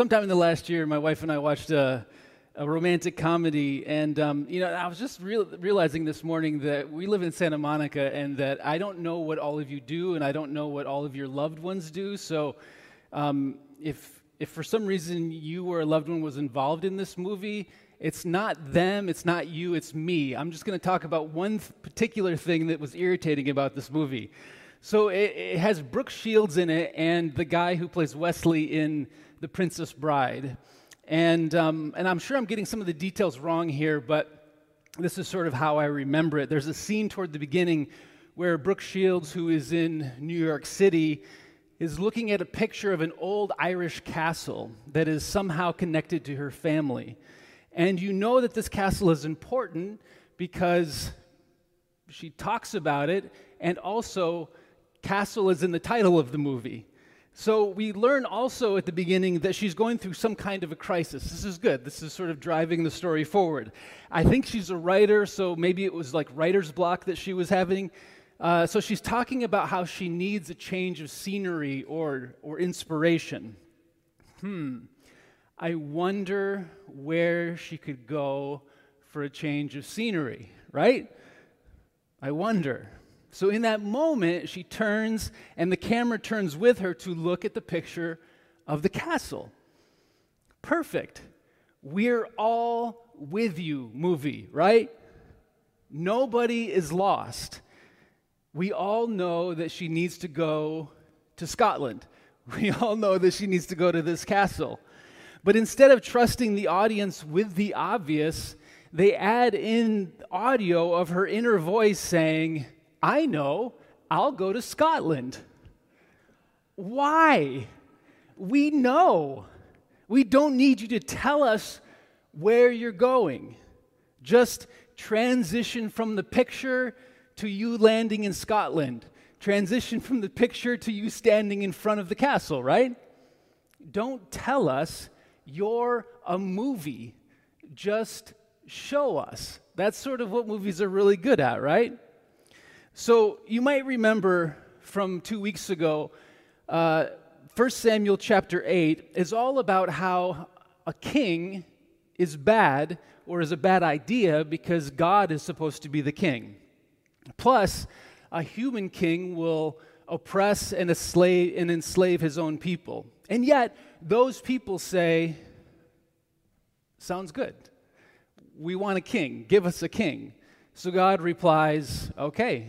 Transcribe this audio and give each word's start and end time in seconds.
sometime 0.00 0.22
in 0.22 0.30
the 0.30 0.34
last 0.34 0.70
year, 0.70 0.86
my 0.86 0.96
wife 0.96 1.22
and 1.22 1.30
I 1.30 1.36
watched 1.36 1.70
a, 1.70 2.06
a 2.54 2.66
romantic 2.66 3.18
comedy, 3.18 3.86
and 3.86 4.18
um, 4.18 4.46
you 4.48 4.60
know, 4.60 4.68
I 4.68 4.86
was 4.86 4.98
just 4.98 5.20
real, 5.20 5.44
realizing 5.58 6.06
this 6.06 6.24
morning 6.24 6.60
that 6.60 6.90
we 6.90 7.06
live 7.06 7.20
in 7.20 7.32
Santa 7.32 7.58
Monica, 7.58 8.10
and 8.14 8.34
that 8.38 8.64
I 8.64 8.78
don't 8.78 9.00
know 9.00 9.18
what 9.18 9.38
all 9.38 9.60
of 9.60 9.70
you 9.70 9.78
do, 9.78 10.14
and 10.14 10.24
I 10.24 10.32
don't 10.32 10.52
know 10.54 10.68
what 10.68 10.86
all 10.86 11.04
of 11.04 11.14
your 11.14 11.28
loved 11.28 11.58
ones 11.58 11.90
do. 11.90 12.16
So, 12.16 12.56
um, 13.12 13.56
if 13.78 14.22
if 14.38 14.48
for 14.48 14.62
some 14.62 14.86
reason 14.86 15.32
you 15.32 15.66
or 15.66 15.80
a 15.80 15.84
loved 15.84 16.08
one 16.08 16.22
was 16.22 16.38
involved 16.38 16.86
in 16.86 16.96
this 16.96 17.18
movie, 17.18 17.68
it's 17.98 18.24
not 18.24 18.72
them, 18.72 19.10
it's 19.10 19.26
not 19.26 19.48
you, 19.48 19.74
it's 19.74 19.92
me. 19.92 20.34
I'm 20.34 20.50
just 20.50 20.64
going 20.64 20.80
to 20.80 20.82
talk 20.82 21.04
about 21.04 21.28
one 21.28 21.58
th- 21.58 21.72
particular 21.82 22.36
thing 22.36 22.68
that 22.68 22.80
was 22.80 22.94
irritating 22.94 23.50
about 23.50 23.74
this 23.74 23.90
movie. 23.90 24.30
So 24.82 25.08
it, 25.08 25.34
it, 25.36 25.58
has 25.58 25.82
Brooke 25.82 26.08
Shields 26.08 26.56
in 26.56 26.70
it 26.70 26.94
and 26.96 27.34
the 27.34 27.44
guy 27.44 27.74
who 27.74 27.86
plays 27.86 28.16
Wesley 28.16 28.64
in 28.64 29.08
The 29.40 29.48
Princess 29.48 29.92
Bride. 29.92 30.56
And, 31.06 31.54
um, 31.54 31.92
and 31.98 32.08
I'm 32.08 32.18
sure 32.18 32.38
I'm 32.38 32.46
getting 32.46 32.64
some 32.64 32.80
of 32.80 32.86
the 32.86 32.94
details 32.94 33.38
wrong 33.38 33.68
here, 33.68 34.00
but 34.00 34.54
this 34.98 35.18
is 35.18 35.28
sort 35.28 35.46
of 35.46 35.52
how 35.52 35.76
I 35.76 35.84
remember 35.84 36.38
it. 36.38 36.48
There's 36.48 36.66
a 36.66 36.72
scene 36.72 37.10
toward 37.10 37.34
the 37.34 37.38
beginning 37.38 37.88
where 38.36 38.56
Brooke 38.56 38.80
Shields, 38.80 39.30
who 39.30 39.50
is 39.50 39.74
in 39.74 40.12
New 40.18 40.38
York 40.38 40.64
City, 40.64 41.24
is 41.78 42.00
looking 42.00 42.30
at 42.30 42.40
a 42.40 42.46
picture 42.46 42.94
of 42.94 43.02
an 43.02 43.12
old 43.18 43.52
Irish 43.58 44.00
castle 44.00 44.72
that 44.92 45.08
is 45.08 45.22
somehow 45.26 45.72
connected 45.72 46.24
to 46.24 46.36
her 46.36 46.50
family. 46.50 47.18
And 47.72 48.00
you 48.00 48.14
know 48.14 48.40
that 48.40 48.54
this 48.54 48.70
castle 48.70 49.10
is 49.10 49.26
important 49.26 50.00
because 50.38 51.10
she 52.08 52.30
talks 52.30 52.72
about 52.72 53.10
it, 53.10 53.30
and 53.60 53.76
also 53.76 54.48
Castle 55.02 55.50
is 55.50 55.62
in 55.62 55.72
the 55.72 55.78
title 55.78 56.18
of 56.18 56.32
the 56.32 56.38
movie. 56.38 56.86
So 57.32 57.64
we 57.64 57.92
learn 57.92 58.24
also 58.24 58.76
at 58.76 58.86
the 58.86 58.92
beginning 58.92 59.40
that 59.40 59.54
she's 59.54 59.74
going 59.74 59.98
through 59.98 60.14
some 60.14 60.34
kind 60.34 60.64
of 60.64 60.72
a 60.72 60.76
crisis. 60.76 61.22
This 61.22 61.44
is 61.44 61.58
good. 61.58 61.84
This 61.84 62.02
is 62.02 62.12
sort 62.12 62.30
of 62.30 62.40
driving 62.40 62.84
the 62.84 62.90
story 62.90 63.24
forward. 63.24 63.72
I 64.10 64.24
think 64.24 64.46
she's 64.46 64.70
a 64.70 64.76
writer, 64.76 65.26
so 65.26 65.54
maybe 65.56 65.84
it 65.84 65.94
was 65.94 66.12
like 66.12 66.28
writer's 66.34 66.72
block 66.72 67.04
that 67.04 67.16
she 67.16 67.32
was 67.32 67.48
having. 67.48 67.90
Uh, 68.40 68.66
so 68.66 68.80
she's 68.80 69.00
talking 69.00 69.44
about 69.44 69.68
how 69.68 69.84
she 69.84 70.08
needs 70.08 70.50
a 70.50 70.54
change 70.54 71.00
of 71.00 71.10
scenery 71.10 71.84
or, 71.84 72.34
or 72.42 72.58
inspiration. 72.58 73.56
Hmm. 74.40 74.78
I 75.58 75.74
wonder 75.74 76.68
where 76.86 77.56
she 77.56 77.76
could 77.76 78.06
go 78.06 78.62
for 79.10 79.22
a 79.22 79.30
change 79.30 79.76
of 79.76 79.84
scenery, 79.84 80.50
right? 80.72 81.10
I 82.22 82.32
wonder. 82.32 82.90
So, 83.32 83.48
in 83.50 83.62
that 83.62 83.80
moment, 83.80 84.48
she 84.48 84.64
turns 84.64 85.30
and 85.56 85.70
the 85.70 85.76
camera 85.76 86.18
turns 86.18 86.56
with 86.56 86.80
her 86.80 86.94
to 86.94 87.14
look 87.14 87.44
at 87.44 87.54
the 87.54 87.60
picture 87.60 88.18
of 88.66 88.82
the 88.82 88.88
castle. 88.88 89.50
Perfect. 90.62 91.22
We're 91.82 92.26
all 92.36 93.06
with 93.14 93.58
you, 93.58 93.90
movie, 93.94 94.48
right? 94.50 94.90
Nobody 95.90 96.72
is 96.72 96.92
lost. 96.92 97.60
We 98.52 98.72
all 98.72 99.06
know 99.06 99.54
that 99.54 99.70
she 99.70 99.88
needs 99.88 100.18
to 100.18 100.28
go 100.28 100.90
to 101.36 101.46
Scotland. 101.46 102.06
We 102.56 102.72
all 102.72 102.96
know 102.96 103.16
that 103.16 103.34
she 103.34 103.46
needs 103.46 103.66
to 103.66 103.76
go 103.76 103.92
to 103.92 104.02
this 104.02 104.24
castle. 104.24 104.80
But 105.44 105.54
instead 105.54 105.92
of 105.92 106.02
trusting 106.02 106.56
the 106.56 106.66
audience 106.66 107.24
with 107.24 107.54
the 107.54 107.74
obvious, 107.74 108.56
they 108.92 109.14
add 109.14 109.54
in 109.54 110.12
audio 110.32 110.92
of 110.94 111.10
her 111.10 111.26
inner 111.26 111.58
voice 111.58 112.00
saying, 112.00 112.66
I 113.02 113.26
know, 113.26 113.74
I'll 114.10 114.32
go 114.32 114.52
to 114.52 114.60
Scotland. 114.60 115.38
Why? 116.74 117.66
We 118.36 118.70
know. 118.70 119.46
We 120.08 120.24
don't 120.24 120.56
need 120.56 120.80
you 120.80 120.88
to 120.88 121.00
tell 121.00 121.42
us 121.42 121.80
where 122.32 122.70
you're 122.70 122.92
going. 122.92 123.56
Just 124.22 124.66
transition 124.96 125.88
from 125.88 126.16
the 126.16 126.22
picture 126.22 126.96
to 127.36 127.48
you 127.48 127.78
landing 127.78 128.24
in 128.24 128.32
Scotland. 128.32 129.06
Transition 129.38 130.00
from 130.00 130.20
the 130.20 130.28
picture 130.28 130.76
to 130.76 130.92
you 130.92 131.08
standing 131.08 131.62
in 131.62 131.72
front 131.72 132.00
of 132.00 132.08
the 132.08 132.14
castle, 132.14 132.62
right? 132.62 132.94
Don't 133.90 134.30
tell 134.30 134.68
us 134.68 135.08
you're 135.44 136.06
a 136.26 136.38
movie. 136.38 137.14
Just 137.74 138.34
show 138.66 139.16
us. 139.16 139.60
That's 139.74 139.96
sort 139.96 140.20
of 140.20 140.30
what 140.30 140.46
movies 140.46 140.82
are 140.82 140.88
really 140.88 141.16
good 141.16 141.40
at, 141.40 141.62
right? 141.62 141.96
So 142.92 143.38
you 143.46 143.62
might 143.62 143.86
remember 143.86 144.56
from 144.80 145.20
two 145.20 145.40
weeks 145.40 145.70
ago, 145.70 146.10
uh, 146.68 147.06
1 147.56 147.70
Samuel 147.70 148.16
chapter 148.16 148.62
8 148.66 149.12
is 149.14 149.32
all 149.32 149.58
about 149.58 149.90
how 149.90 150.48
a 150.86 150.92
king 150.92 151.64
is 152.18 152.36
bad 152.36 152.98
or 153.26 153.40
is 153.40 153.52
a 153.52 153.56
bad 153.56 153.82
idea 153.82 154.44
because 154.44 154.90
God 154.90 155.30
is 155.30 155.42
supposed 155.42 155.82
to 155.82 155.88
be 155.88 156.00
the 156.00 156.12
king. 156.12 156.56
Plus, 157.36 157.86
a 158.32 158.42
human 158.42 158.88
king 158.88 159.36
will 159.36 159.78
oppress 160.08 160.72
and 160.72 160.90
enslave, 160.90 161.54
and 161.56 161.70
enslave 161.70 162.20
his 162.20 162.38
own 162.38 162.58
people. 162.58 163.06
And 163.28 163.44
yet, 163.44 163.76
those 164.02 164.40
people 164.40 164.78
say, 164.78 165.36
Sounds 166.98 167.32
good. 167.32 167.54
We 168.58 168.74
want 168.74 168.98
a 168.98 169.00
king. 169.00 169.46
Give 169.48 169.64
us 169.64 169.82
a 169.82 169.88
king. 169.88 170.34
So 170.74 170.90
God 170.90 171.20
replies, 171.20 172.10
Okay, 172.16 172.68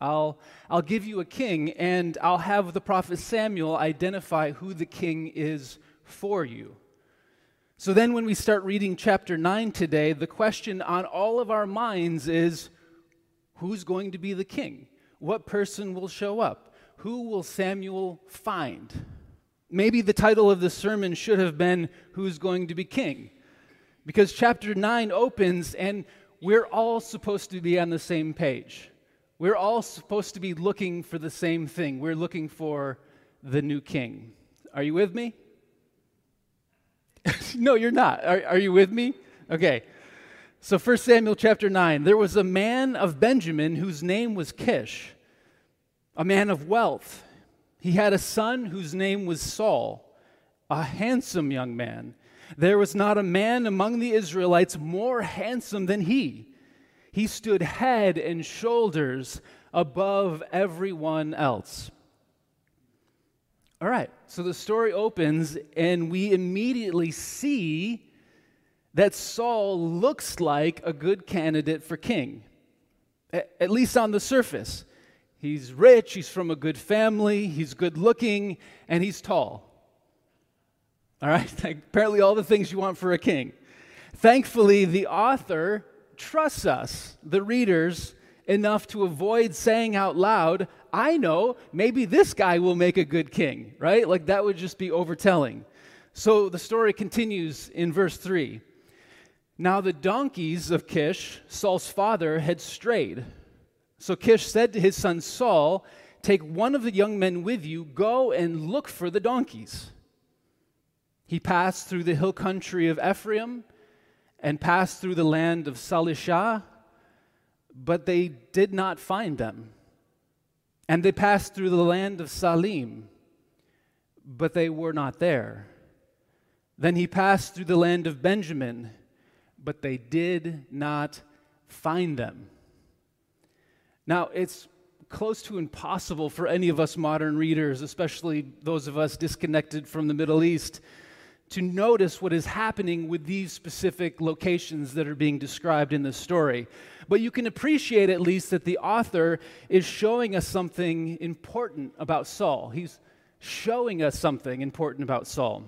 I'll, 0.00 0.38
I'll 0.70 0.82
give 0.82 1.04
you 1.04 1.20
a 1.20 1.24
king, 1.24 1.70
and 1.72 2.16
I'll 2.22 2.38
have 2.38 2.72
the 2.72 2.80
prophet 2.80 3.18
Samuel 3.18 3.76
identify 3.76 4.52
who 4.52 4.74
the 4.74 4.86
king 4.86 5.28
is 5.28 5.78
for 6.04 6.44
you. 6.44 6.76
So 7.76 7.92
then, 7.92 8.12
when 8.12 8.24
we 8.24 8.34
start 8.34 8.64
reading 8.64 8.96
chapter 8.96 9.36
9 9.36 9.72
today, 9.72 10.12
the 10.12 10.26
question 10.26 10.82
on 10.82 11.04
all 11.04 11.40
of 11.40 11.50
our 11.50 11.66
minds 11.66 12.28
is 12.28 12.70
who's 13.56 13.84
going 13.84 14.12
to 14.12 14.18
be 14.18 14.34
the 14.34 14.44
king? 14.44 14.88
What 15.18 15.46
person 15.46 15.94
will 15.94 16.08
show 16.08 16.40
up? 16.40 16.74
Who 16.98 17.28
will 17.28 17.42
Samuel 17.42 18.20
find? 18.28 18.92
Maybe 19.70 20.00
the 20.00 20.12
title 20.12 20.50
of 20.50 20.60
the 20.60 20.70
sermon 20.70 21.14
should 21.14 21.38
have 21.38 21.58
been 21.58 21.88
Who's 22.12 22.38
Going 22.38 22.68
to 22.68 22.74
Be 22.74 22.84
King? 22.84 23.30
Because 24.06 24.32
chapter 24.32 24.74
9 24.74 25.12
opens 25.12 25.74
and 25.74 26.04
we're 26.40 26.66
all 26.66 27.00
supposed 27.00 27.50
to 27.50 27.60
be 27.60 27.78
on 27.78 27.90
the 27.90 27.98
same 27.98 28.34
page. 28.34 28.90
We're 29.38 29.56
all 29.56 29.82
supposed 29.82 30.34
to 30.34 30.40
be 30.40 30.54
looking 30.54 31.02
for 31.02 31.18
the 31.18 31.30
same 31.30 31.66
thing. 31.66 32.00
We're 32.00 32.16
looking 32.16 32.48
for 32.48 32.98
the 33.42 33.62
new 33.62 33.80
king. 33.80 34.32
Are 34.74 34.82
you 34.82 34.94
with 34.94 35.14
me? 35.14 35.34
no, 37.56 37.74
you're 37.74 37.90
not. 37.90 38.24
Are, 38.24 38.42
are 38.46 38.58
you 38.58 38.72
with 38.72 38.90
me? 38.90 39.14
Okay. 39.50 39.82
So 40.60 40.78
1 40.78 40.96
Samuel 40.98 41.36
chapter 41.36 41.70
9 41.70 42.02
there 42.02 42.16
was 42.16 42.36
a 42.36 42.44
man 42.44 42.96
of 42.96 43.20
Benjamin 43.20 43.76
whose 43.76 44.02
name 44.02 44.34
was 44.34 44.50
Kish, 44.50 45.14
a 46.16 46.24
man 46.24 46.50
of 46.50 46.68
wealth. 46.68 47.24
He 47.80 47.92
had 47.92 48.12
a 48.12 48.18
son 48.18 48.66
whose 48.66 48.92
name 48.92 49.24
was 49.24 49.40
Saul, 49.40 50.04
a 50.68 50.82
handsome 50.82 51.52
young 51.52 51.76
man. 51.76 52.14
There 52.56 52.78
was 52.78 52.94
not 52.94 53.18
a 53.18 53.22
man 53.22 53.66
among 53.66 53.98
the 53.98 54.12
Israelites 54.12 54.78
more 54.78 55.22
handsome 55.22 55.86
than 55.86 56.00
he. 56.00 56.48
He 57.12 57.26
stood 57.26 57.62
head 57.62 58.18
and 58.18 58.44
shoulders 58.44 59.40
above 59.72 60.42
everyone 60.52 61.34
else. 61.34 61.90
All 63.80 63.88
right, 63.88 64.10
so 64.26 64.42
the 64.42 64.54
story 64.54 64.92
opens, 64.92 65.56
and 65.76 66.10
we 66.10 66.32
immediately 66.32 67.12
see 67.12 68.10
that 68.94 69.14
Saul 69.14 69.78
looks 69.78 70.40
like 70.40 70.80
a 70.82 70.92
good 70.92 71.26
candidate 71.26 71.84
for 71.84 71.96
king, 71.96 72.42
at 73.32 73.70
least 73.70 73.96
on 73.96 74.10
the 74.10 74.18
surface. 74.18 74.84
He's 75.40 75.72
rich, 75.72 76.14
he's 76.14 76.28
from 76.28 76.50
a 76.50 76.56
good 76.56 76.76
family, 76.76 77.46
he's 77.46 77.74
good 77.74 77.96
looking, 77.96 78.56
and 78.88 79.04
he's 79.04 79.20
tall. 79.20 79.67
All 81.20 81.28
right, 81.28 81.64
apparently, 81.64 82.20
all 82.20 82.34
the 82.34 82.44
things 82.44 82.70
you 82.70 82.78
want 82.78 82.98
for 82.98 83.12
a 83.12 83.18
king. 83.18 83.52
Thankfully, 84.16 84.84
the 84.84 85.06
author 85.06 85.84
trusts 86.16 86.66
us, 86.66 87.16
the 87.22 87.42
readers, 87.42 88.14
enough 88.46 88.86
to 88.88 89.04
avoid 89.04 89.54
saying 89.54 89.94
out 89.94 90.16
loud, 90.16 90.68
I 90.92 91.18
know, 91.18 91.56
maybe 91.72 92.04
this 92.06 92.34
guy 92.34 92.58
will 92.58 92.74
make 92.74 92.96
a 92.96 93.04
good 93.04 93.30
king, 93.30 93.74
right? 93.78 94.08
Like 94.08 94.26
that 94.26 94.44
would 94.44 94.56
just 94.56 94.78
be 94.78 94.90
overtelling. 94.90 95.64
So 96.14 96.48
the 96.48 96.58
story 96.58 96.92
continues 96.92 97.68
in 97.68 97.92
verse 97.92 98.16
3. 98.16 98.60
Now 99.58 99.80
the 99.80 99.92
donkeys 99.92 100.70
of 100.70 100.86
Kish, 100.86 101.40
Saul's 101.46 101.88
father, 101.90 102.38
had 102.38 102.60
strayed. 102.60 103.24
So 103.98 104.16
Kish 104.16 104.46
said 104.46 104.72
to 104.72 104.80
his 104.80 104.96
son 104.96 105.20
Saul, 105.20 105.84
Take 106.22 106.42
one 106.42 106.74
of 106.74 106.82
the 106.82 106.94
young 106.94 107.18
men 107.18 107.42
with 107.42 107.64
you, 107.64 107.84
go 107.84 108.32
and 108.32 108.68
look 108.68 108.88
for 108.88 109.10
the 109.10 109.20
donkeys. 109.20 109.90
He 111.28 111.38
passed 111.38 111.88
through 111.88 112.04
the 112.04 112.14
hill 112.14 112.32
country 112.32 112.88
of 112.88 112.98
Ephraim 112.98 113.62
and 114.40 114.58
passed 114.58 115.00
through 115.00 115.14
the 115.14 115.24
land 115.24 115.68
of 115.68 115.76
Shalishah, 115.76 116.62
but 117.74 118.06
they 118.06 118.28
did 118.28 118.72
not 118.72 118.98
find 118.98 119.36
them. 119.36 119.70
And 120.88 121.02
they 121.02 121.12
passed 121.12 121.54
through 121.54 121.68
the 121.68 121.76
land 121.76 122.22
of 122.22 122.28
Shaalim, 122.28 123.04
but 124.24 124.54
they 124.54 124.70
were 124.70 124.94
not 124.94 125.18
there. 125.18 125.66
Then 126.78 126.96
he 126.96 127.06
passed 127.06 127.54
through 127.54 127.66
the 127.66 127.76
land 127.76 128.06
of 128.06 128.22
Benjamin, 128.22 128.90
but 129.62 129.82
they 129.82 129.98
did 129.98 130.64
not 130.70 131.20
find 131.66 132.18
them. 132.18 132.48
Now, 134.06 134.30
it's 134.32 134.66
close 135.10 135.42
to 135.42 135.58
impossible 135.58 136.30
for 136.30 136.46
any 136.46 136.70
of 136.70 136.80
us 136.80 136.96
modern 136.96 137.36
readers, 137.36 137.82
especially 137.82 138.46
those 138.62 138.86
of 138.86 138.96
us 138.96 139.18
disconnected 139.18 139.86
from 139.86 140.08
the 140.08 140.14
Middle 140.14 140.42
East, 140.42 140.80
to 141.50 141.62
notice 141.62 142.20
what 142.20 142.32
is 142.32 142.46
happening 142.46 143.08
with 143.08 143.24
these 143.24 143.52
specific 143.52 144.20
locations 144.20 144.94
that 144.94 145.08
are 145.08 145.14
being 145.14 145.38
described 145.38 145.92
in 145.92 146.02
this 146.02 146.16
story. 146.16 146.66
But 147.08 147.20
you 147.20 147.30
can 147.30 147.46
appreciate 147.46 148.10
at 148.10 148.20
least 148.20 148.50
that 148.50 148.64
the 148.64 148.78
author 148.78 149.40
is 149.68 149.84
showing 149.84 150.36
us 150.36 150.46
something 150.46 151.18
important 151.20 151.94
about 151.98 152.26
Saul. 152.26 152.70
He's 152.70 152.98
showing 153.38 154.02
us 154.02 154.18
something 154.18 154.60
important 154.60 155.04
about 155.04 155.26
Saul. 155.26 155.64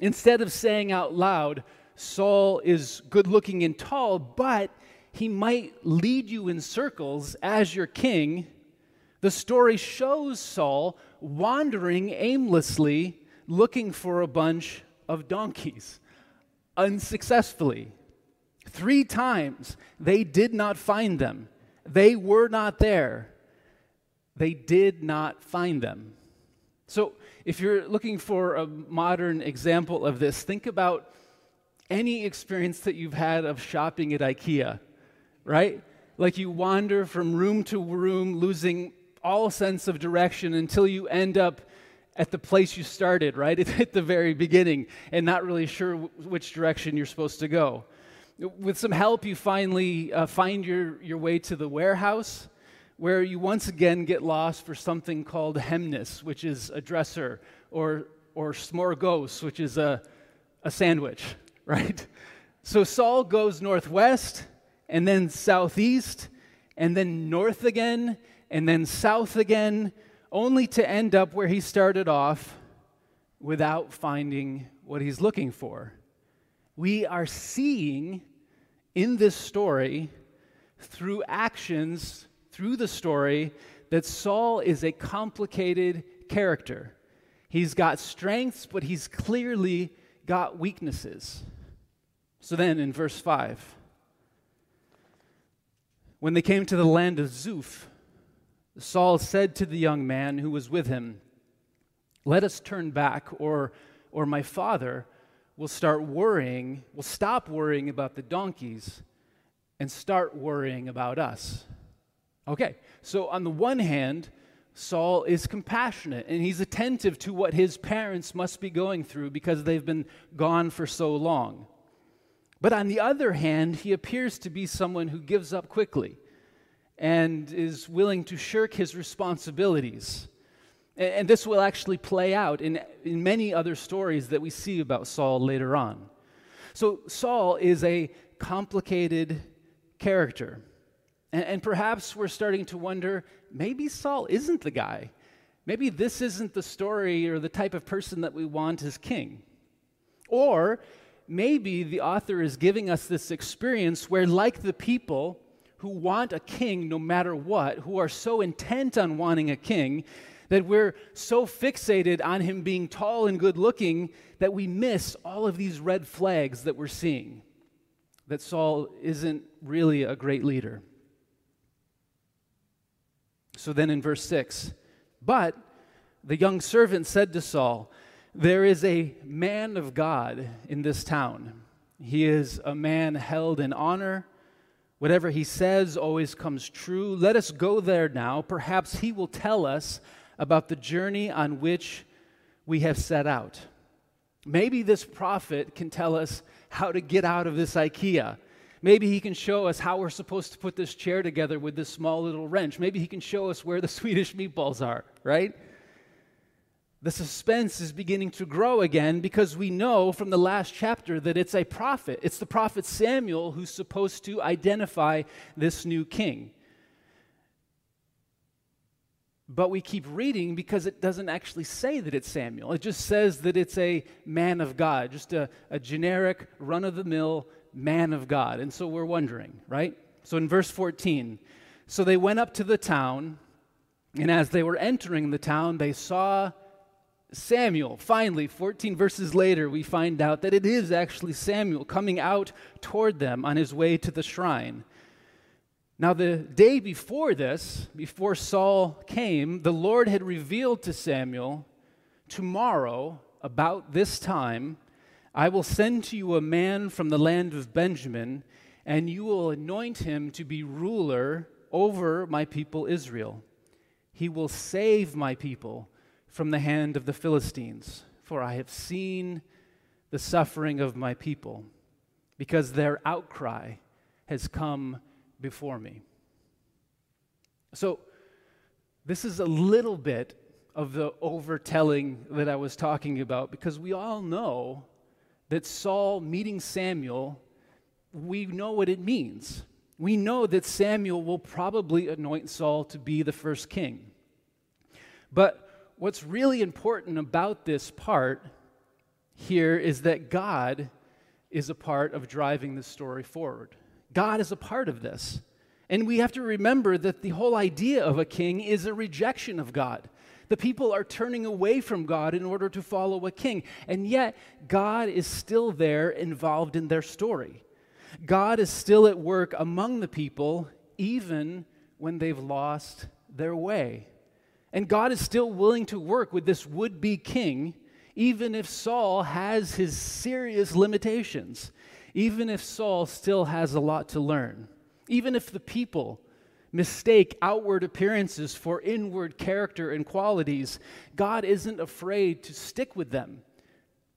Instead 0.00 0.40
of 0.40 0.52
saying 0.52 0.90
out 0.90 1.14
loud, 1.14 1.64
Saul 1.96 2.60
is 2.64 3.02
good 3.10 3.26
looking 3.26 3.62
and 3.62 3.78
tall, 3.78 4.18
but 4.18 4.70
he 5.12 5.28
might 5.28 5.74
lead 5.86 6.28
you 6.28 6.48
in 6.48 6.60
circles 6.60 7.36
as 7.42 7.74
your 7.74 7.86
king, 7.86 8.46
the 9.20 9.30
story 9.30 9.76
shows 9.76 10.40
Saul 10.40 10.98
wandering 11.20 12.10
aimlessly 12.10 13.20
looking 13.46 13.92
for 13.92 14.20
a 14.20 14.26
bunch 14.26 14.82
of 15.08 15.28
donkeys 15.28 16.00
unsuccessfully. 16.76 17.92
Three 18.68 19.04
times 19.04 19.76
they 20.00 20.24
did 20.24 20.54
not 20.54 20.76
find 20.76 21.18
them, 21.18 21.48
they 21.86 22.16
were 22.16 22.48
not 22.48 22.78
there. 22.78 23.30
They 24.36 24.52
did 24.52 25.02
not 25.02 25.44
find 25.44 25.80
them. 25.80 26.14
So, 26.88 27.12
if 27.44 27.60
you're 27.60 27.86
looking 27.86 28.18
for 28.18 28.56
a 28.56 28.66
modern 28.66 29.40
example 29.40 30.04
of 30.04 30.18
this, 30.18 30.42
think 30.42 30.66
about 30.66 31.14
any 31.88 32.24
experience 32.24 32.80
that 32.80 32.94
you've 32.94 33.14
had 33.14 33.44
of 33.44 33.62
shopping 33.62 34.12
at 34.12 34.20
IKEA, 34.20 34.80
right? 35.44 35.82
Like 36.18 36.38
you 36.38 36.50
wander 36.50 37.06
from 37.06 37.34
room 37.34 37.62
to 37.64 37.82
room, 37.82 38.36
losing 38.36 38.92
all 39.22 39.50
sense 39.50 39.88
of 39.88 39.98
direction 39.98 40.54
until 40.54 40.86
you 40.86 41.06
end 41.08 41.38
up 41.38 41.60
at 42.16 42.30
the 42.30 42.38
place 42.38 42.76
you 42.76 42.84
started, 42.84 43.36
right? 43.36 43.58
At 43.80 43.92
the 43.92 44.02
very 44.02 44.34
beginning, 44.34 44.86
and 45.12 45.26
not 45.26 45.44
really 45.44 45.66
sure 45.66 45.96
which 45.96 46.52
direction 46.52 46.96
you're 46.96 47.06
supposed 47.06 47.40
to 47.40 47.48
go. 47.48 47.84
With 48.38 48.78
some 48.78 48.92
help, 48.92 49.24
you 49.24 49.36
finally 49.36 50.12
uh, 50.12 50.26
find 50.26 50.64
your, 50.64 51.00
your 51.02 51.18
way 51.18 51.38
to 51.40 51.56
the 51.56 51.68
warehouse 51.68 52.48
where 52.96 53.22
you 53.22 53.38
once 53.38 53.68
again 53.68 54.04
get 54.04 54.22
lost 54.22 54.64
for 54.64 54.74
something 54.74 55.24
called 55.24 55.56
Hemnes, 55.56 56.22
which 56.22 56.44
is 56.44 56.70
a 56.70 56.80
dresser, 56.80 57.40
or, 57.70 58.06
or 58.34 58.52
smorgos, 58.52 59.42
which 59.42 59.58
is 59.58 59.78
a, 59.78 60.02
a 60.62 60.70
sandwich, 60.70 61.22
right? 61.66 62.06
So 62.62 62.84
Saul 62.84 63.24
goes 63.24 63.60
northwest, 63.60 64.44
and 64.88 65.06
then 65.08 65.28
southeast, 65.28 66.28
and 66.76 66.96
then 66.96 67.28
north 67.30 67.64
again, 67.64 68.16
and 68.50 68.68
then 68.68 68.86
south 68.86 69.36
again, 69.36 69.92
only 70.34 70.66
to 70.66 70.86
end 70.86 71.14
up 71.14 71.32
where 71.32 71.46
he 71.46 71.60
started 71.60 72.08
off 72.08 72.58
without 73.40 73.92
finding 73.92 74.66
what 74.84 75.00
he's 75.00 75.20
looking 75.20 75.52
for. 75.52 75.92
We 76.76 77.06
are 77.06 77.24
seeing 77.24 78.20
in 78.94 79.16
this 79.16 79.34
story, 79.34 80.10
through 80.78 81.22
actions 81.28 82.26
through 82.50 82.76
the 82.76 82.88
story 82.88 83.52
that 83.90 84.04
Saul 84.04 84.60
is 84.60 84.84
a 84.84 84.92
complicated 84.92 86.04
character. 86.28 86.94
He's 87.48 87.74
got 87.74 87.98
strengths, 87.98 88.66
but 88.66 88.82
he's 88.82 89.08
clearly 89.08 89.92
got 90.26 90.58
weaknesses. 90.58 91.42
So 92.40 92.56
then 92.56 92.78
in 92.78 92.92
verse 92.92 93.18
5, 93.20 93.74
when 96.20 96.34
they 96.34 96.42
came 96.42 96.66
to 96.66 96.76
the 96.76 96.84
land 96.84 97.18
of 97.18 97.28
Zuph, 97.28 97.86
Saul 98.78 99.18
said 99.18 99.54
to 99.56 99.66
the 99.66 99.78
young 99.78 100.06
man 100.06 100.38
who 100.38 100.50
was 100.50 100.68
with 100.68 100.86
him, 100.86 101.20
Let 102.24 102.44
us 102.44 102.60
turn 102.60 102.90
back, 102.90 103.28
or, 103.38 103.72
or 104.10 104.26
my 104.26 104.42
father 104.42 105.06
will 105.56 105.68
start 105.68 106.02
worrying, 106.02 106.82
will 106.92 107.02
stop 107.04 107.48
worrying 107.48 107.88
about 107.88 108.16
the 108.16 108.22
donkeys 108.22 109.02
and 109.78 109.90
start 109.90 110.36
worrying 110.36 110.88
about 110.88 111.18
us. 111.18 111.64
Okay, 112.48 112.76
so 113.00 113.28
on 113.28 113.44
the 113.44 113.50
one 113.50 113.78
hand, 113.78 114.30
Saul 114.74 115.22
is 115.24 115.46
compassionate 115.46 116.26
and 116.28 116.42
he's 116.42 116.60
attentive 116.60 117.18
to 117.20 117.32
what 117.32 117.54
his 117.54 117.76
parents 117.76 118.34
must 118.34 118.60
be 118.60 118.70
going 118.70 119.04
through 119.04 119.30
because 119.30 119.62
they've 119.62 119.84
been 119.84 120.04
gone 120.36 120.70
for 120.70 120.86
so 120.86 121.14
long. 121.14 121.68
But 122.60 122.72
on 122.72 122.88
the 122.88 122.98
other 122.98 123.32
hand, 123.32 123.76
he 123.76 123.92
appears 123.92 124.38
to 124.40 124.50
be 124.50 124.66
someone 124.66 125.08
who 125.08 125.20
gives 125.20 125.52
up 125.52 125.68
quickly 125.68 126.18
and 126.98 127.52
is 127.52 127.88
willing 127.88 128.24
to 128.24 128.36
shirk 128.36 128.74
his 128.74 128.94
responsibilities. 128.94 130.28
And 130.96 131.26
this 131.26 131.46
will 131.46 131.60
actually 131.60 131.96
play 131.96 132.34
out 132.34 132.60
in, 132.60 132.80
in 133.04 133.22
many 133.22 133.52
other 133.52 133.74
stories 133.74 134.28
that 134.28 134.40
we 134.40 134.50
see 134.50 134.80
about 134.80 135.06
Saul 135.06 135.40
later 135.40 135.74
on. 135.74 136.08
So, 136.72 137.00
Saul 137.08 137.56
is 137.56 137.82
a 137.84 138.10
complicated 138.38 139.42
character. 139.98 140.60
And, 141.32 141.44
and 141.44 141.62
perhaps 141.62 142.14
we're 142.14 142.28
starting 142.28 142.64
to 142.66 142.78
wonder 142.78 143.24
maybe 143.52 143.88
Saul 143.88 144.26
isn't 144.30 144.60
the 144.60 144.70
guy. 144.70 145.10
Maybe 145.66 145.88
this 145.88 146.20
isn't 146.20 146.52
the 146.52 146.62
story 146.62 147.28
or 147.28 147.38
the 147.38 147.48
type 147.48 147.74
of 147.74 147.84
person 147.84 148.20
that 148.20 148.34
we 148.34 148.44
want 148.44 148.82
as 148.82 148.98
king. 148.98 149.42
Or 150.28 150.80
maybe 151.26 151.82
the 151.82 152.02
author 152.02 152.42
is 152.42 152.56
giving 152.56 152.90
us 152.90 153.06
this 153.06 153.30
experience 153.30 154.10
where, 154.10 154.26
like 154.26 154.62
the 154.62 154.72
people 154.72 155.40
who 155.84 155.90
want 155.90 156.32
a 156.32 156.40
king 156.40 156.88
no 156.88 156.98
matter 156.98 157.36
what, 157.36 157.76
who 157.80 157.98
are 157.98 158.08
so 158.08 158.40
intent 158.40 158.96
on 158.96 159.18
wanting 159.18 159.50
a 159.50 159.56
king, 159.56 160.02
that 160.48 160.64
we're 160.64 160.94
so 161.12 161.44
fixated 161.44 162.24
on 162.24 162.40
him 162.40 162.62
being 162.62 162.88
tall 162.88 163.26
and 163.26 163.38
good 163.38 163.58
looking 163.58 164.08
that 164.38 164.54
we 164.54 164.66
miss 164.66 165.14
all 165.26 165.46
of 165.46 165.58
these 165.58 165.80
red 165.80 166.08
flags 166.08 166.64
that 166.64 166.74
we're 166.74 166.86
seeing. 166.86 167.42
That 168.28 168.40
Saul 168.40 168.88
isn't 169.02 169.42
really 169.60 170.04
a 170.04 170.16
great 170.16 170.42
leader. 170.42 170.80
So 173.58 173.74
then 173.74 173.90
in 173.90 174.00
verse 174.00 174.24
6, 174.24 174.72
but 175.20 175.54
the 176.24 176.38
young 176.38 176.62
servant 176.62 177.06
said 177.06 177.34
to 177.34 177.42
Saul, 177.42 177.92
There 178.34 178.64
is 178.64 178.86
a 178.86 179.14
man 179.22 179.76
of 179.76 179.92
God 179.92 180.48
in 180.66 180.80
this 180.80 181.04
town. 181.04 181.60
He 182.00 182.24
is 182.24 182.58
a 182.64 182.74
man 182.74 183.16
held 183.16 183.60
in 183.60 183.74
honor. 183.74 184.26
Whatever 185.04 185.28
he 185.28 185.44
says 185.44 185.98
always 185.98 186.34
comes 186.34 186.66
true. 186.66 187.14
Let 187.14 187.36
us 187.36 187.50
go 187.50 187.78
there 187.78 188.08
now. 188.08 188.40
Perhaps 188.40 189.00
he 189.00 189.12
will 189.12 189.28
tell 189.28 189.66
us 189.66 190.00
about 190.38 190.68
the 190.68 190.76
journey 190.76 191.30
on 191.30 191.60
which 191.60 192.06
we 192.64 192.80
have 192.80 192.96
set 192.96 193.26
out. 193.26 193.60
Maybe 194.46 194.80
this 194.80 195.04
prophet 195.04 195.74
can 195.74 195.90
tell 195.90 196.16
us 196.16 196.42
how 196.70 196.90
to 196.90 197.02
get 197.02 197.22
out 197.22 197.46
of 197.46 197.54
this 197.54 197.74
IKEA. 197.74 198.38
Maybe 198.80 199.06
he 199.10 199.20
can 199.20 199.34
show 199.34 199.66
us 199.66 199.78
how 199.78 199.98
we're 199.98 200.08
supposed 200.08 200.52
to 200.52 200.58
put 200.58 200.74
this 200.74 200.94
chair 200.94 201.22
together 201.22 201.58
with 201.58 201.76
this 201.76 201.90
small 201.90 202.22
little 202.22 202.48
wrench. 202.48 202.78
Maybe 202.78 202.98
he 202.98 203.06
can 203.06 203.20
show 203.20 203.50
us 203.50 203.62
where 203.62 203.82
the 203.82 203.88
Swedish 204.00 204.34
meatballs 204.34 204.80
are, 204.80 205.04
right? 205.22 205.54
The 207.04 207.10
suspense 207.10 207.82
is 207.82 207.92
beginning 207.92 208.30
to 208.30 208.46
grow 208.46 208.80
again 208.80 209.20
because 209.20 209.58
we 209.58 209.68
know 209.68 210.10
from 210.10 210.30
the 210.30 210.38
last 210.38 210.72
chapter 210.72 211.20
that 211.20 211.36
it's 211.36 211.54
a 211.54 211.62
prophet. 211.62 212.18
It's 212.22 212.38
the 212.38 212.46
prophet 212.46 212.86
Samuel 212.86 213.52
who's 213.52 213.68
supposed 213.68 214.24
to 214.24 214.40
identify 214.40 215.24
this 215.54 215.84
new 215.84 216.06
king. 216.06 216.52
But 219.50 219.68
we 219.68 219.82
keep 219.82 220.06
reading 220.08 220.54
because 220.54 220.86
it 220.86 221.02
doesn't 221.02 221.28
actually 221.28 221.64
say 221.64 222.00
that 222.00 222.14
it's 222.14 222.30
Samuel. 222.30 222.72
It 222.72 222.80
just 222.80 223.02
says 223.02 223.42
that 223.42 223.58
it's 223.58 223.76
a 223.76 224.02
man 224.24 224.62
of 224.62 224.78
God, 224.78 225.12
just 225.12 225.34
a, 225.34 225.50
a 225.68 225.78
generic, 225.78 226.48
run 226.58 226.84
of 226.84 226.94
the 226.94 227.04
mill 227.04 227.46
man 227.74 228.14
of 228.14 228.28
God. 228.28 228.60
And 228.60 228.72
so 228.72 228.88
we're 228.88 229.04
wondering, 229.04 229.60
right? 229.68 229.94
So 230.22 230.38
in 230.38 230.48
verse 230.48 230.70
14, 230.70 231.38
so 231.86 232.02
they 232.02 232.16
went 232.16 232.38
up 232.38 232.54
to 232.54 232.64
the 232.64 232.78
town, 232.78 233.38
and 234.18 234.30
as 234.30 234.48
they 234.48 234.62
were 234.62 234.78
entering 234.78 235.32
the 235.32 235.38
town, 235.38 235.76
they 235.76 235.92
saw 235.92 236.52
Samuel. 237.34 237.96
Finally, 237.96 238.46
14 238.46 238.96
verses 238.96 239.34
later, 239.34 239.68
we 239.68 239.82
find 239.82 240.22
out 240.22 240.42
that 240.42 240.54
it 240.54 240.64
is 240.64 240.92
actually 240.92 241.32
Samuel 241.32 241.84
coming 241.84 242.18
out 242.18 242.52
toward 242.80 243.18
them 243.18 243.44
on 243.44 243.56
his 243.56 243.74
way 243.74 243.96
to 243.98 244.10
the 244.10 244.22
shrine. 244.22 244.84
Now, 245.98 246.12
the 246.12 246.36
day 246.36 246.80
before 246.80 247.34
this, 247.34 247.88
before 247.94 248.34
Saul 248.34 249.02
came, 249.06 249.62
the 249.62 249.72
Lord 249.72 250.08
had 250.08 250.22
revealed 250.22 250.82
to 250.82 250.92
Samuel, 250.92 251.66
Tomorrow, 252.28 253.20
about 253.42 253.92
this 253.92 254.18
time, 254.18 254.78
I 255.34 255.50
will 255.50 255.62
send 255.62 256.04
to 256.04 256.16
you 256.16 256.34
a 256.34 256.40
man 256.40 256.88
from 256.88 257.10
the 257.10 257.18
land 257.18 257.54
of 257.54 257.74
Benjamin, 257.74 258.42
and 258.86 259.10
you 259.10 259.24
will 259.24 259.50
anoint 259.50 259.98
him 259.98 260.30
to 260.30 260.44
be 260.44 260.62
ruler 260.62 261.48
over 261.70 262.26
my 262.26 262.44
people 262.44 262.86
Israel. 262.86 263.42
He 264.12 264.28
will 264.28 264.48
save 264.48 265.14
my 265.14 265.34
people 265.34 265.88
from 266.34 266.50
the 266.50 266.58
hand 266.58 266.96
of 266.96 267.06
the 267.06 267.12
Philistines, 267.12 268.02
for 268.24 268.42
I 268.42 268.54
have 268.54 268.68
seen 268.68 269.40
the 270.10 270.18
suffering 270.18 270.80
of 270.80 270.96
my 270.96 271.14
people, 271.14 271.62
because 272.38 272.72
their 272.72 273.00
outcry 273.06 273.74
has 274.26 274.48
come 274.48 275.00
before 275.40 275.78
me. 275.78 276.02
So, 277.72 278.00
this 279.06 279.24
is 279.24 279.38
a 279.38 279.44
little 279.44 279.96
bit 279.96 280.34
of 280.74 280.92
the 280.92 281.12
overtelling 281.20 282.26
that 282.30 282.48
I 282.48 282.56
was 282.56 282.74
talking 282.74 283.20
about 283.20 283.52
because 283.52 283.78
we 283.78 283.92
all 283.92 284.20
know 284.20 284.86
that 285.50 285.64
Saul 285.64 286.18
meeting 286.18 286.58
Samuel, 286.58 287.40
we 288.12 288.44
know 288.46 288.72
what 288.72 288.88
it 288.88 288.98
means. 288.98 289.62
We 290.00 290.16
know 290.16 290.48
that 290.48 290.64
Samuel 290.64 291.22
will 291.22 291.38
probably 291.38 292.08
anoint 292.08 292.50
Saul 292.50 292.82
to 292.86 292.98
be 292.98 293.22
the 293.22 293.30
first 293.30 293.68
king. 293.68 294.10
But 295.32 295.63
what's 296.04 296.22
really 296.22 296.60
important 296.60 297.16
about 297.16 297.64
this 297.64 297.90
part 297.90 298.44
here 299.32 299.74
is 299.74 300.02
that 300.02 300.28
God 300.28 300.90
is 301.50 301.70
a 301.70 301.74
part 301.74 302.12
of 302.12 302.28
driving 302.28 302.74
the 302.74 302.82
story 302.82 303.22
forward. 303.22 303.74
God 304.12 304.38
is 304.38 304.52
a 304.52 304.56
part 304.56 304.90
of 304.90 305.00
this. 305.00 305.40
And 305.88 306.06
we 306.06 306.18
have 306.18 306.32
to 306.32 306.42
remember 306.42 306.98
that 306.98 307.22
the 307.22 307.30
whole 307.30 307.56
idea 307.56 308.04
of 308.04 308.18
a 308.18 308.26
king 308.26 308.60
is 308.60 308.84
a 308.84 308.92
rejection 308.92 309.58
of 309.58 309.72
God. 309.72 310.10
The 310.50 310.58
people 310.58 310.92
are 310.92 311.04
turning 311.04 311.46
away 311.46 311.80
from 311.80 312.04
God 312.04 312.34
in 312.34 312.44
order 312.44 312.68
to 312.68 312.82
follow 312.82 313.24
a 313.24 313.30
king. 313.30 313.62
And 313.88 314.06
yet, 314.06 314.36
God 314.68 315.08
is 315.08 315.26
still 315.26 315.72
there 315.72 316.10
involved 316.10 316.76
in 316.76 316.88
their 316.88 317.00
story. 317.00 317.64
God 318.26 318.60
is 318.60 318.68
still 318.68 319.06
at 319.06 319.18
work 319.18 319.54
among 319.56 320.00
the 320.00 320.08
people, 320.08 320.68
even 320.98 321.64
when 321.96 322.18
they've 322.18 322.38
lost 322.38 323.06
their 323.34 323.56
way. 323.56 324.08
And 324.74 324.88
God 324.88 325.12
is 325.12 325.20
still 325.20 325.52
willing 325.52 325.86
to 325.86 326.00
work 326.00 326.32
with 326.32 326.46
this 326.46 326.66
would 326.66 327.00
be 327.00 327.16
king, 327.16 327.74
even 328.16 328.56
if 328.56 328.68
Saul 328.68 329.22
has 329.22 329.76
his 329.76 329.96
serious 329.96 330.74
limitations, 330.74 331.70
even 332.12 332.50
if 332.50 332.60
Saul 332.60 333.06
still 333.06 333.44
has 333.44 333.74
a 333.74 333.80
lot 333.80 334.08
to 334.10 334.20
learn, 334.20 334.66
even 335.08 335.36
if 335.36 335.52
the 335.52 335.60
people 335.60 336.20
mistake 336.72 337.38
outward 337.40 337.84
appearances 337.84 338.56
for 338.56 338.80
inward 338.80 339.38
character 339.38 339.92
and 339.92 340.04
qualities, 340.04 340.80
God 341.14 341.44
isn't 341.44 341.78
afraid 341.78 342.42
to 342.42 342.52
stick 342.52 342.96
with 342.96 343.10
them, 343.10 343.42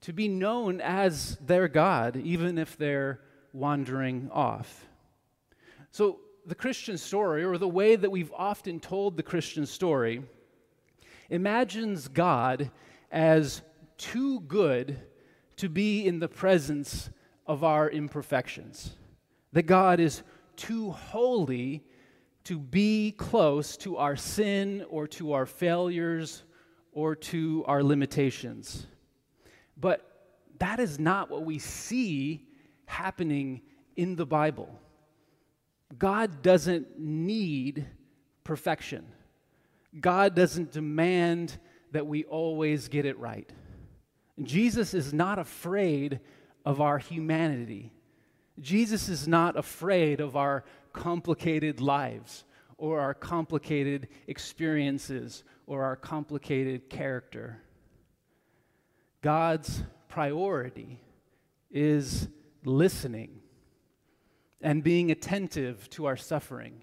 to 0.02 0.12
be 0.12 0.28
known 0.28 0.82
as 0.82 1.36
their 1.36 1.68
God, 1.68 2.16
even 2.16 2.58
if 2.58 2.76
they're 2.76 3.22
wandering 3.54 4.32
off. 4.34 4.88
So, 5.92 6.22
the 6.48 6.56
Christian 6.56 6.98
story, 6.98 7.44
or 7.44 7.60
the 7.60 7.68
way 7.68 7.96
that 7.96 8.10
we've 8.10 8.32
often 8.36 8.80
told 8.80 9.18
the 9.18 9.24
Christian 9.24 9.66
story, 9.66 10.24
imagines 11.30 12.08
God 12.08 12.72
as 13.12 13.62
too 13.98 14.42
good 14.42 15.00
to 15.58 15.70
be 15.70 16.06
in 16.06 16.20
the 16.20 16.28
presence 16.28 17.10
of 17.46 17.64
our 17.64 17.90
imperfections. 17.90 18.96
That 19.54 19.64
God 19.64 20.00
is 20.00 20.24
too 20.56 20.92
holy 20.92 21.84
to 22.44 22.58
be 22.58 23.12
close 23.12 23.76
to 23.78 23.98
our 23.98 24.16
sin 24.16 24.86
or 24.90 25.08
to 25.08 25.34
our 25.34 25.46
failures 25.46 26.44
or 26.92 27.16
to 27.16 27.64
our 27.68 27.84
limitations. 27.84 28.88
But 29.76 30.04
that 30.60 30.80
is 30.80 31.00
not 31.00 31.30
what 31.30 31.46
we 31.46 31.60
see 31.60 32.48
happening 32.86 33.62
in 33.96 34.16
the 34.16 34.26
Bible. 34.26 34.80
God 35.98 36.42
doesn't 36.42 37.00
need 37.00 37.86
perfection. 38.44 39.06
God 40.00 40.36
doesn't 40.36 40.72
demand 40.72 41.58
that 41.92 42.06
we 42.06 42.24
always 42.26 42.88
get 42.88 43.06
it 43.06 43.18
right. 43.18 43.50
Jesus 44.44 44.94
is 44.94 45.14
not 45.14 45.40
afraid 45.40 46.20
of 46.66 46.82
our 46.82 46.98
humanity. 47.00 47.92
Jesus 48.60 49.10
is 49.10 49.28
not 49.28 49.58
afraid 49.58 50.20
of 50.20 50.36
our 50.36 50.64
complicated 50.94 51.80
lives 51.80 52.44
or 52.78 53.00
our 53.00 53.14
complicated 53.14 54.08
experiences 54.28 55.44
or 55.66 55.84
our 55.84 55.96
complicated 55.96 56.90
character. 56.90 57.62
God's 59.22 59.84
priority 60.08 61.00
is 61.72 62.28
listening 62.64 63.42
and 64.62 64.84
being 64.84 65.12
attentive 65.12 65.90
to 65.92 66.06
our 66.06 66.18
suffering. 66.18 66.82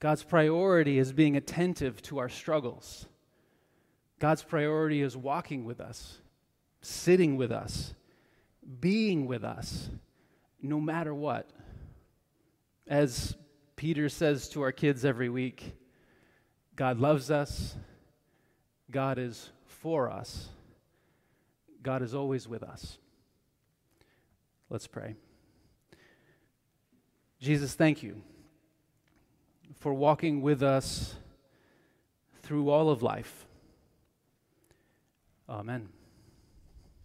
God's 0.00 0.22
priority 0.22 0.98
is 0.98 1.12
being 1.12 1.36
attentive 1.36 2.00
to 2.02 2.18
our 2.18 2.28
struggles. 2.28 3.06
God's 4.20 4.42
priority 4.42 5.02
is 5.02 5.16
walking 5.16 5.64
with 5.64 5.80
us, 5.80 6.18
sitting 6.80 7.36
with 7.36 7.50
us, 7.50 7.94
being 8.80 9.26
with 9.26 9.44
us, 9.44 9.90
no 10.62 10.80
matter 10.80 11.14
what. 11.14 11.48
As 12.86 13.36
Peter 13.76 14.08
says 14.08 14.48
to 14.50 14.62
our 14.62 14.72
kids 14.72 15.04
every 15.04 15.28
week, 15.28 15.74
God 16.74 16.98
loves 16.98 17.30
us, 17.30 17.76
God 18.90 19.18
is 19.18 19.50
for 19.66 20.10
us, 20.10 20.48
God 21.82 22.02
is 22.02 22.14
always 22.14 22.48
with 22.48 22.62
us. 22.62 22.98
Let's 24.70 24.86
pray. 24.86 25.16
Jesus, 27.40 27.74
thank 27.74 28.02
you 28.02 28.22
for 29.78 29.94
walking 29.94 30.42
with 30.42 30.62
us 30.62 31.16
through 32.42 32.70
all 32.70 32.90
of 32.90 33.02
life. 33.02 33.46
Amen. 35.48 35.88